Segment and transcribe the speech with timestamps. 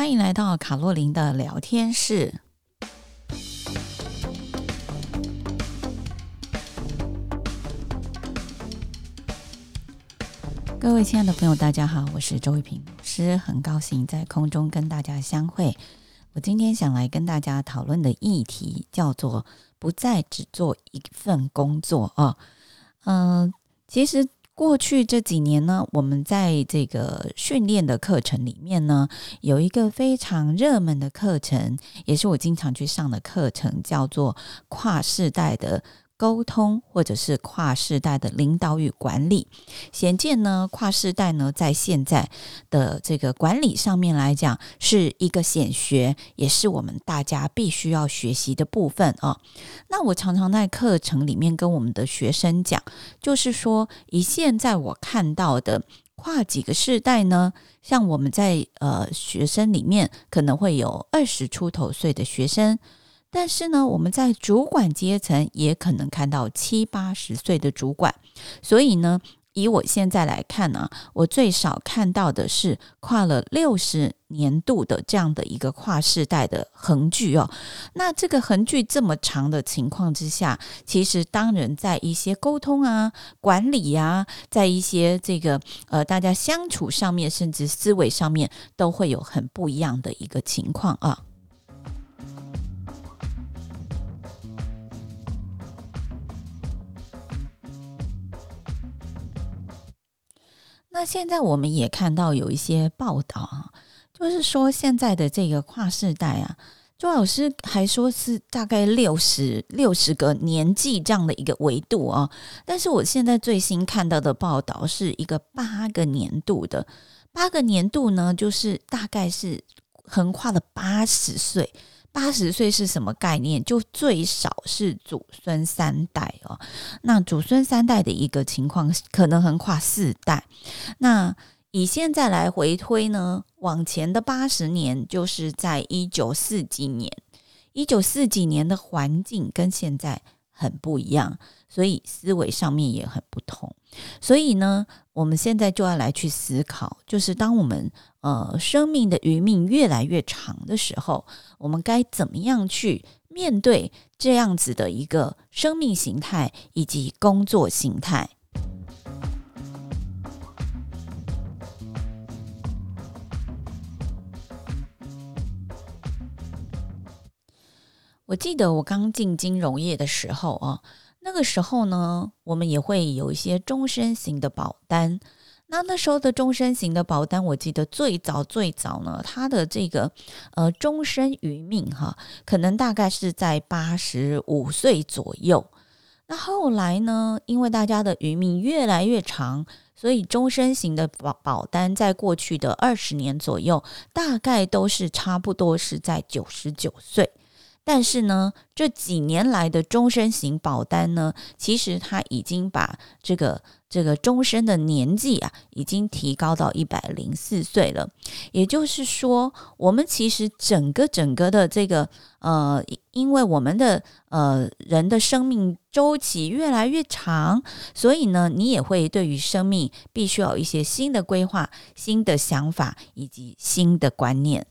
[0.00, 2.40] 欢迎来到卡洛琳的聊天室。
[10.80, 15.76] 各位亲爱的朋友，大家好，我是周慧萍老师，很高兴在空中跟大家相会。
[16.32, 19.44] 我今天想来跟大家讨论的议题叫做
[19.78, 22.38] “不再只做一份工作”哦。
[23.04, 23.52] 嗯，
[23.86, 24.26] 其实。
[24.60, 29.08] 过去这几年呢，我们在这个训练的课程里面呢，
[29.40, 34.36] 有一个非常热门的课程，也是我经常去上的课程，叫做
[34.68, 35.82] 跨世代的。
[36.20, 39.46] 沟通，或者是跨世代的领导与管理，
[39.90, 42.28] 显见呢，跨世代呢，在现在
[42.68, 49.40] 的这个管理上面来讲，是一个显学，也是我们大家必须要学习的部分啊。
[49.88, 52.82] 那我常常在课程里面跟我们的学生讲，
[53.22, 55.82] 就是说，以现在我看到的
[56.16, 62.78] 跨几个世代呢，像我们在呃学生里面，可能会有二十出头岁的学生。
[63.30, 68.14] 但是呢，我们在主管阶层也可能看到七八十岁的主管，
[68.60, 69.20] 所以呢，
[69.52, 77.48] 以我现在来看呢，我最少看到的是跨了六十年度的这样的一个跨世代的横距哦。
[77.94, 91.24] 那这个横距这么长的情况之下，其实当人在一些沟通啊、管理呀，在一些这个呃大家相处上面，甚至思维上面，都会有很不一样的一个情况啊。
[101.00, 103.72] 那现在我们也看到有一些报道啊，
[104.12, 106.54] 就是说现在的这个跨世代啊，
[106.98, 112.28] 周老师还说是大概六十六十个年纪这样的一个维度啊，
[112.66, 116.86] 但是我现在最新看到的报道是一个八个年度的，
[117.32, 119.64] 八个年度呢，就是大概是
[120.04, 121.72] 横跨了八十岁。
[122.12, 123.62] 八十岁是什么概念？
[123.62, 126.58] 就最少是祖孙三代哦。
[127.02, 130.44] 那祖孙三代的一个情况，可能横跨四代。
[130.98, 131.34] 那
[131.70, 137.10] 以现在来回推呢，往前的八十年，就是在一九四几年。
[137.72, 141.38] 一九四几年的环境跟现在很不一样，
[141.68, 143.72] 所以思维上面也很不同。
[144.20, 147.90] 所以呢，我们现在就要来去思考，就是当我们
[148.20, 151.26] 呃生命的余命越来越长的时候，
[151.58, 158.30] 我们该怎么样去面对这样子的一个生命形态以及工作形态？
[168.26, 170.80] 我记得我刚进金融业的时候啊。
[171.20, 175.20] 那个时候呢，我们也会有一些终身型的保单。
[175.72, 180.10] 那那时候的终身型的保单，我记得最早最早呢，它的这个
[180.56, 185.64] 呃终身余命哈，可能大概是在八十五岁左右。
[186.26, 189.64] 那后来呢，因为大家的余命越来越长，
[189.94, 193.82] 所以终身型的保保单在过去的二十年左右，
[194.12, 197.30] 大概都是差不多是在九十九岁。
[197.82, 208.08] 但是呢，这几年来的终身型保单呢，其实它已经把这个这个终身的年纪啊，已经提高到一百零四岁了。
[208.52, 212.08] 也就是说，我们其实整个整个的这个
[212.40, 217.62] 呃，因为我们的呃人的生命周期越来越长，
[217.92, 224.66] 所以呢，你也会对于生命必须有一些新的规划、新的想法以及新的观念。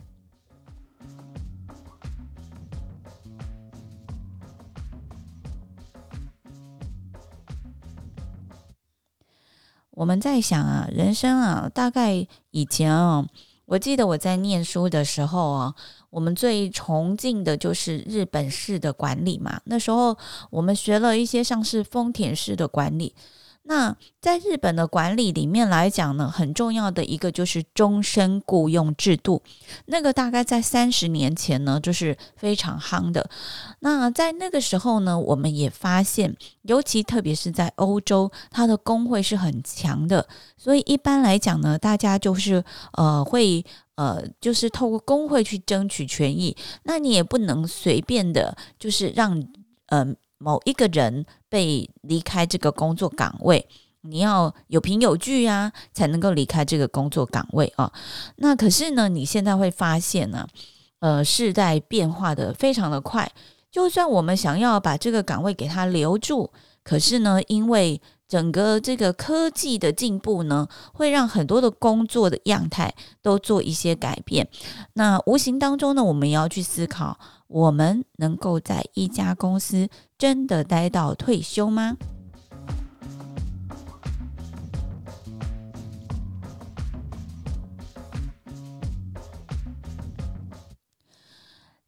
[9.99, 13.27] 我们在想啊，人生啊，大概以前啊，
[13.65, 15.75] 我记得我在念书的时候啊，
[16.09, 19.59] 我们最崇敬的就是日本式的管理嘛。
[19.65, 20.17] 那时候
[20.51, 23.13] 我们学了一些像是丰田式的管理。
[23.69, 29.44] 那在日本的管理里面来讲呢，很重要的一个就是终身雇佣制度。
[29.85, 33.30] 那个大概在三十年前呢，就是非常夯的。
[33.81, 40.27] 那在那个时候呢，我们也发现，尤其特别是在欧洲，它的工会是很强的。
[40.57, 42.63] 所以一般来讲呢，大家就是
[42.94, 43.63] 呃会
[43.94, 46.57] 呃就是透过工会去争取权益。
[46.86, 49.48] 那你也不能随便的，就是让
[49.89, 50.15] 呃。
[50.39, 53.68] 某一个人被离开这个工作岗位，
[54.01, 57.91] 你要有凭有据啊，才能够离开这个工作岗位啊。
[58.38, 60.47] 那可是呢，你现在会发现呢，
[61.00, 63.31] 呃，世代变化的非常的快。
[63.69, 66.51] 就算我们想要把这个岗位给他留住，
[66.83, 74.47] 可是呢，因为整个这个科技的进步呢，会让很多的工作的样态都做一些改变。
[74.94, 79.88] 那无形当中呢，我们也要去思考，我们能够在一家公司
[80.19, 81.95] 真的待到退休吗？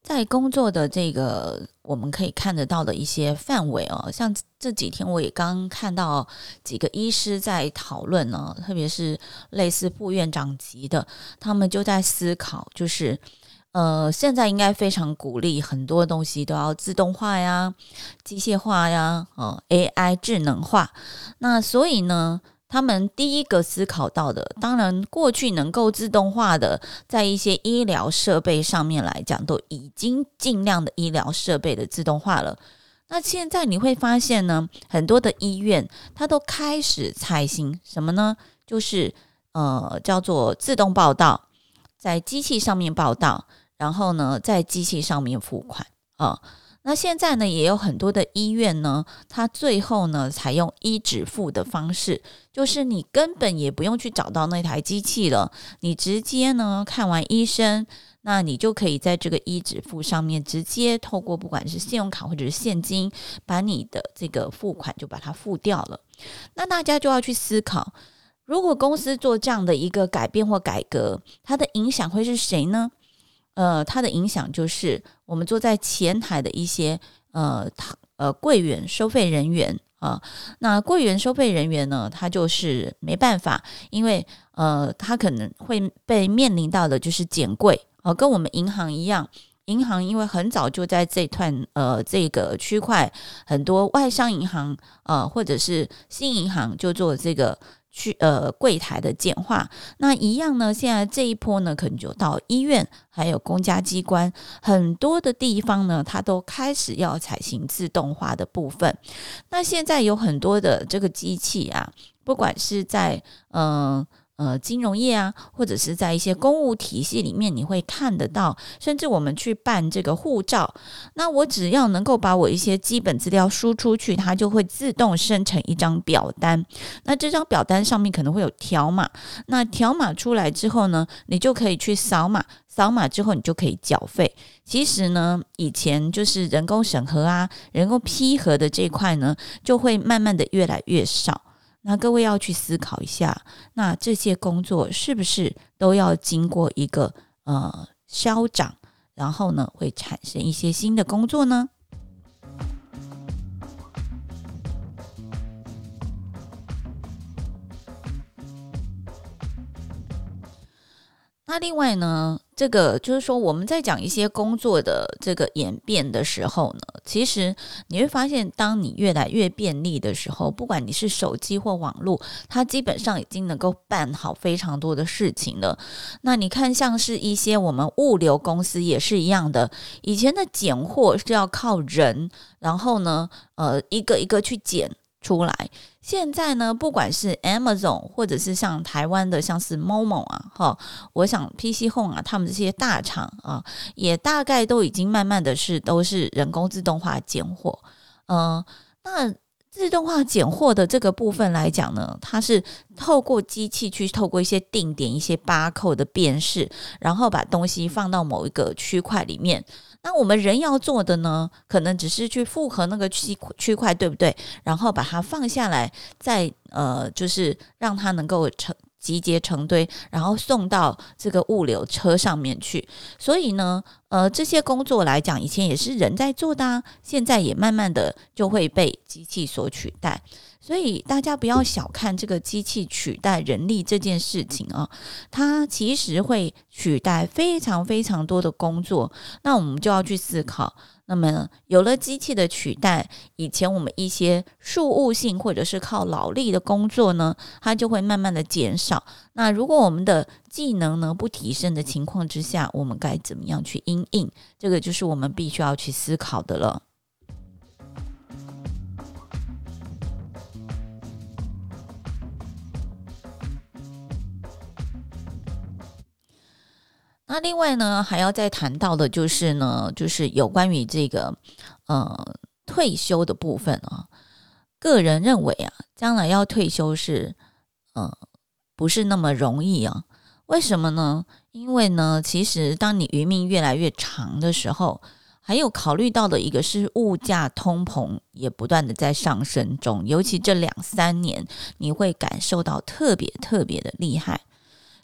[0.02, 6.26] 在工作的这个我们可以看得到的一些范围哦，像这几天我也刚看到
[6.64, 9.20] 几个医师在讨论呢，特别是
[9.52, 11.06] 类似副院长级的，
[11.40, 13.18] 他们就在思考，就是
[13.72, 17.74] 呃，现在应该非常鼓励很多东西都要自动化呀、
[18.24, 20.92] 机械化呀、哦 AI 智能化，
[21.40, 22.42] 那所以呢。
[22.74, 32.58] 他们第一个思考到的，当然过去能够自动化的，在一些医疗设备上面来讲，都已经尽量的医疗设备的自动化了。
[33.10, 35.86] 那现在你会发现呢，很多的医院
[36.16, 38.38] 它都开始采行什么呢？
[38.66, 39.14] 就是
[39.52, 41.50] 呃叫做自动报道，
[41.98, 43.48] 在机器上面报道，
[43.82, 45.88] 然后呢在机器上面付款
[46.18, 46.40] 啊。
[46.84, 55.52] 那现在呢，也有很多的医院呢，它最后呢采用医嘱付的方式，就是你根本也不用去找到那台机器了，
[55.82, 57.86] 你直接呢看完医生，
[58.22, 63.12] 那你就可以在这个医嘱付上面直接透过不管是信用卡或者是现金，
[63.46, 66.00] 把你的这个付款就把它付掉了。
[66.56, 67.94] 那大家就要去思考，
[68.46, 72.90] 如果公司做这样的一个改变或改革，它的影响会是谁呢？
[73.62, 77.00] 呃，它的影响就是我们坐在前台的一些
[77.32, 77.70] 呃，
[78.18, 80.22] 呃柜员收费人员啊、呃，
[80.60, 89.30] 那柜员收费人员呢，他就是没办法，因为呃，他可能会被面临到的就是减柜哦、呃，跟我们银行一样，
[89.66, 93.12] 银行因为很早就在这段呃这个区块，
[93.46, 97.56] 很多外商银行呃或者是新银行就做这个。
[97.92, 100.74] 去呃柜台的简化，那一样呢？
[100.74, 108.98] 现在这一波呢，可能就到医院，还有公家机关很多的地方呢，它都开始要采行自动化的部分。
[109.50, 111.92] 那现在有很多的这个机器啊，
[112.24, 113.22] 不管是在
[113.52, 114.08] 嗯。
[114.42, 120.74] 呃，金融业啊，或者是在一些公务体系里面，你会看得到，甚至我们去办这个护照，
[121.14, 126.66] 那我只要能够把我一些基本资料输出去，它就会自动生成一张表单。
[127.04, 129.08] 那这张表单上面可能会有条码，
[129.46, 134.36] 那条码出来之后呢，你就可以去扫码，扫码之后你就可以缴费。
[134.66, 141.40] 其实呢，以前就是人工审核啊，人工批核的这块呢，就会慢慢的越来越少。
[141.82, 143.42] 那各位要去思考一下，
[143.74, 147.14] 那这些工作是不是都要经过一个
[147.44, 148.76] 呃消长，
[149.16, 151.70] 然后呢会产生一些新的工作呢？
[161.52, 167.54] 那另外呢，这个就是说，我们在讲一些工作的这个演变的时候呢，其实
[167.88, 175.78] 你会发现，当你越来越便利的时候，不管你是手机或网络，它基本上已经能够办好非常多的事情了。
[176.22, 179.70] 那你看，像是一些我们物流公司也是一样的，
[180.04, 184.90] 以前的拣货是要靠人，然后呢，呃，一个一个去拣。
[185.24, 185.70] 出来，
[186.02, 190.78] 现在呢，不管是 Amazon 或者是像台湾的像是 Momo 啊，哈，
[191.14, 193.64] 我想 PC Home 啊，他们这些大厂啊，
[193.94, 197.78] 也大概都已经慢慢的是都是人工自动化拣货，
[198.26, 198.64] 嗯、
[199.04, 199.32] 那
[199.70, 202.62] 自动化拣货的这个部分来讲呢，它是
[202.98, 209.64] 透过机器去透过一些定点、一些 barcode 的辨识，然后把东西放到某一个区块里面。
[210.04, 214.36] 那我们人要做的呢，可能只是去复合那个区区块，对不对？
[214.64, 222.88] 然后把它放下来，再呃，就是让它能够成集结成堆，然后送到这个物流车上面去。
[223.18, 230.22] 所以呢，呃，这些工作来讲，以前也是人在做的啊，现在也慢慢的就会被机器所取代。
[230.64, 234.88] 所以大家不要小看这个机器取代人力这件事情啊，
[235.32, 239.12] 它其实会取代非常非常多的工作。
[239.42, 240.76] 那我们就要去思考，
[241.12, 249.04] 那么有了机器的取代，以前我们一些事务性或者是靠劳力的工作呢，它就会慢慢的减少。
[249.34, 254.32] 那如果我们的技能呢不提升的情况之下，我们该怎么样去应应？
[254.58, 256.82] 这个就是我们必须要去思考的了。
[267.32, 271.34] 那另外呢，还要再谈到的就是呢，就是有关于这个
[271.88, 272.36] 呃
[272.66, 274.06] 退休的部分啊。
[274.78, 277.34] 个人认为啊，将来要退休是，
[277.94, 278.12] 呃，
[278.76, 280.04] 不是那么容易啊。
[280.48, 281.24] 为什么呢？
[281.54, 285.02] 因为呢，其实当你余命越来越长的时候，
[285.40, 291.48] 还有考虑到的一个是物价通膨也不断的在上升中，尤其这两三年，
[291.78, 294.42] 你会感受到特别特别的厉害。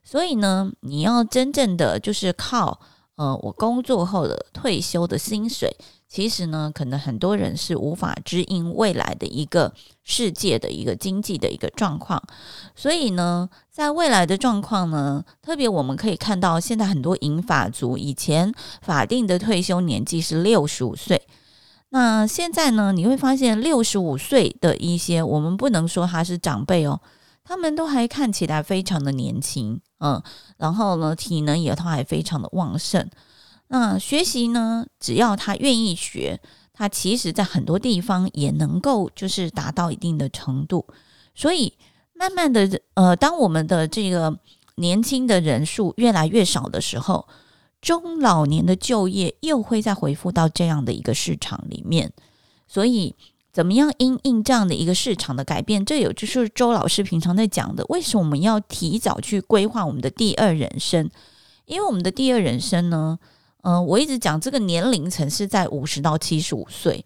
[0.10, 2.80] 所以呢，你要真正的就是靠
[3.18, 5.76] 呃，我工作后的退休的薪水。
[6.08, 9.74] 其实呢，可能很多人是无法支应未来的一个
[10.06, 12.24] 世界的一个经济的一个状况，
[12.74, 21.22] 所以呢，在未来的状况呢，特别我们可以看到，现在很多银发族以前法定的退休年纪是六十五岁，
[21.90, 27.02] 那现在呢，你会发现六十五岁的一些，我们不能说他是长辈哦，
[27.48, 30.22] 他们都还看起来非常的年轻，嗯，
[30.58, 33.10] 然后呢，体能也都还非常的旺盛。
[33.70, 36.42] 那学习呢，只要他愿意学，
[36.74, 40.86] 他其实在很多地方也能够就是达到一定的程度。
[41.34, 41.74] 所以
[42.14, 44.38] 慢慢的，呃，当我们的这个
[44.76, 47.28] 年轻的人数越来越少的时候，
[47.80, 52.12] 中老年的就业又会再回复到这样的一个市场里面。
[52.68, 53.16] 所以，
[53.58, 55.84] 怎么样因应这样的一个市场的改变？
[55.84, 61.10] 这有就是周老师平常在讲的，为什么我们要提早去规划我们的第二人生？
[61.66, 63.18] 因为我们的第二人生呢，
[63.64, 67.04] 嗯、我一直讲这个年龄层是在五十到七十五岁，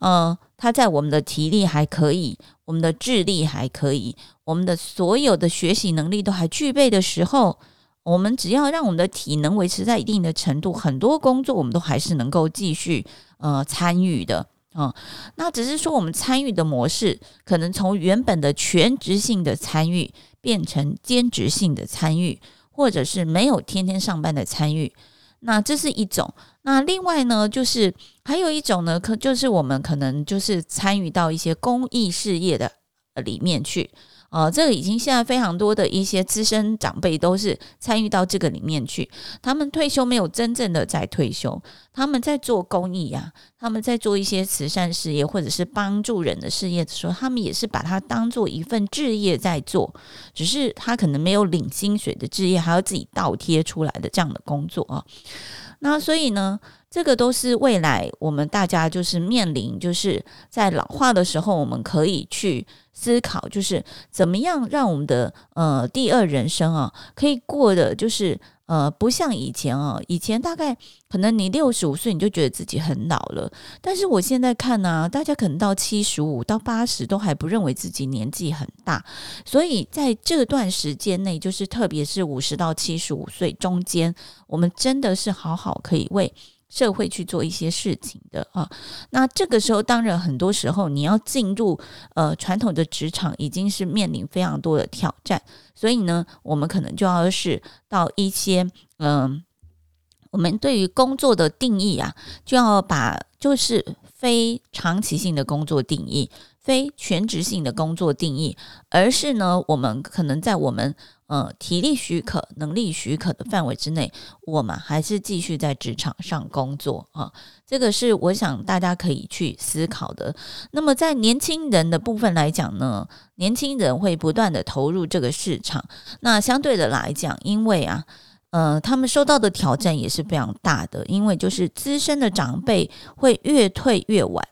[0.00, 7.56] 嗯、呃，他在我们的体力还可以，我们的智力还可以，我们的所有的学习能力都还具备的时候，
[8.02, 13.06] 我们只要让我们的体能维持在一定的程度，很多工作我们都还是能够继续
[13.38, 14.92] 呃参与的，嗯、
[15.36, 22.40] 那只是说我们参与的模式可能从原本的全职性的参与变成兼职性的参与，
[22.70, 24.92] 或者是没有天天上班的参与。
[25.40, 32.72] 那这是一种，那另外呢，就是还有一种呢，可就是我们可能就是参与到一些公益事业的
[33.24, 33.90] 里面去，
[34.34, 39.08] 呃，这个已经现在非常多的一些资深长辈都是参与到这个里面去，
[39.40, 41.62] 他们退休没有真正的在退休，
[41.92, 49.94] 他们在做公益呀、啊，他们在做一些慈善事业或者是帮助人的事业的时候，他们也是把它当做一份置业在做，
[50.34, 55.04] 只是他可能没有领薪水的置业，还要自己倒贴出来的这样的工作啊。
[55.78, 56.58] 那所以呢，
[56.90, 70.74] 这个都是未来我们大家就是面临，就是在老化的时候，我们可以去思考，就是怎么样让我们的呃第二人生啊，可以过得就是呃不像以前啊，以前大概
[71.08, 73.50] 可能你六十五岁你就觉得自己很老了，
[73.82, 79.04] 但是我现在看呢、大家可能到七十五到八十都还不认为自己年纪很大，
[79.44, 84.14] 所以在这段时间内，就是特别是五十到七十五岁中间，
[84.46, 86.32] 我们真的是好好可以为
[86.74, 88.68] 社会去做一些事情的啊，
[89.10, 91.78] 那这个时候当然很多时候你要进入
[92.16, 95.40] 呃传统的职场，已经是面临非常多的挑战，
[95.72, 99.44] 所以呢，我们可能就要是到一些嗯、
[100.32, 102.12] 我们对于工作的定义啊，
[102.44, 106.28] 就要把就是非长期性的工作定义，
[106.58, 108.56] 非全职性的工作定义，
[108.90, 110.96] 而是呢，我们可能在我们。
[111.26, 114.12] 呃，体力许可、能力许可的范围之内，
[114.46, 117.32] 我们还是继续在职场上工作啊。
[117.66, 120.36] 这个是我想大家可以去思考的。
[120.72, 125.82] 那么，在年轻人的部分来讲呢，年轻人会不断的投入这个市场。
[126.20, 128.04] 那相对的来讲，因为啊，
[128.50, 134.46] 呃，他们受到的挑战也是非常大的，因为就是资深的长辈会越退越晚。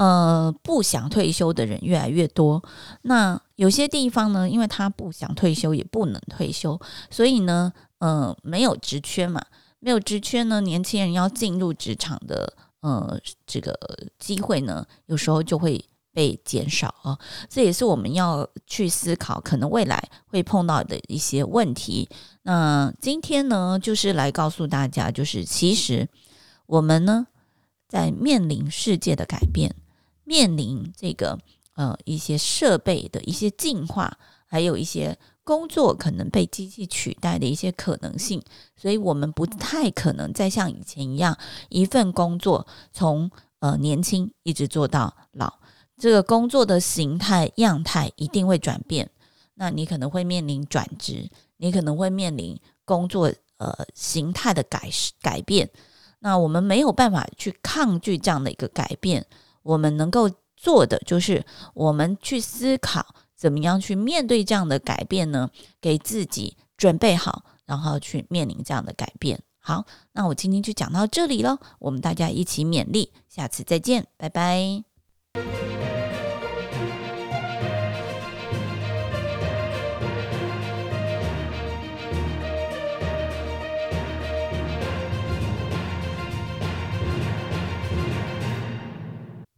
[0.00, 2.62] 呃，不想退休的人越来越多。
[3.02, 6.80] 那有些地方呢，因为他不想退休，也不能退休，
[7.10, 9.44] 所以呢，呃，没有职缺嘛，
[9.78, 13.78] 没有职缺呢，年轻人要进入职场的，呃，这个
[14.18, 17.18] 机会呢，有时候就会被减少啊。
[17.50, 22.08] 这也是我们要去思考，可能未来会碰到的一些问题。
[22.44, 26.08] 那今天呢，就是来告诉大家，就是其实
[26.64, 27.26] 我们呢，
[27.86, 29.76] 在面临世界的改变。
[30.30, 31.36] 面临这个
[31.74, 38.40] 呃一些设备的一些进化，还有一些工作可能被机器取代的一些可能性，
[38.76, 41.36] 所以我们不太可能再像以前一样，
[41.68, 45.52] 一份工作从呃年轻一直做到老，
[45.98, 49.10] 这个工作的形态样态一定会转变。
[49.54, 54.88] 那你可能会面临转职，你可能会面临工作呃形态的改
[55.20, 55.68] 改变。
[56.20, 59.26] 那我们没有办法去抗拒这样的一个改变。
[59.62, 65.50] 我们能够做的就是，我们去思考怎么样去面对这样的改变呢？
[65.80, 69.40] 给自己准备好，然后去面临这样的改变。
[69.58, 74.82] 好，那我今天就讲到这里了，我们大家一起勉励，下次再见，拜拜。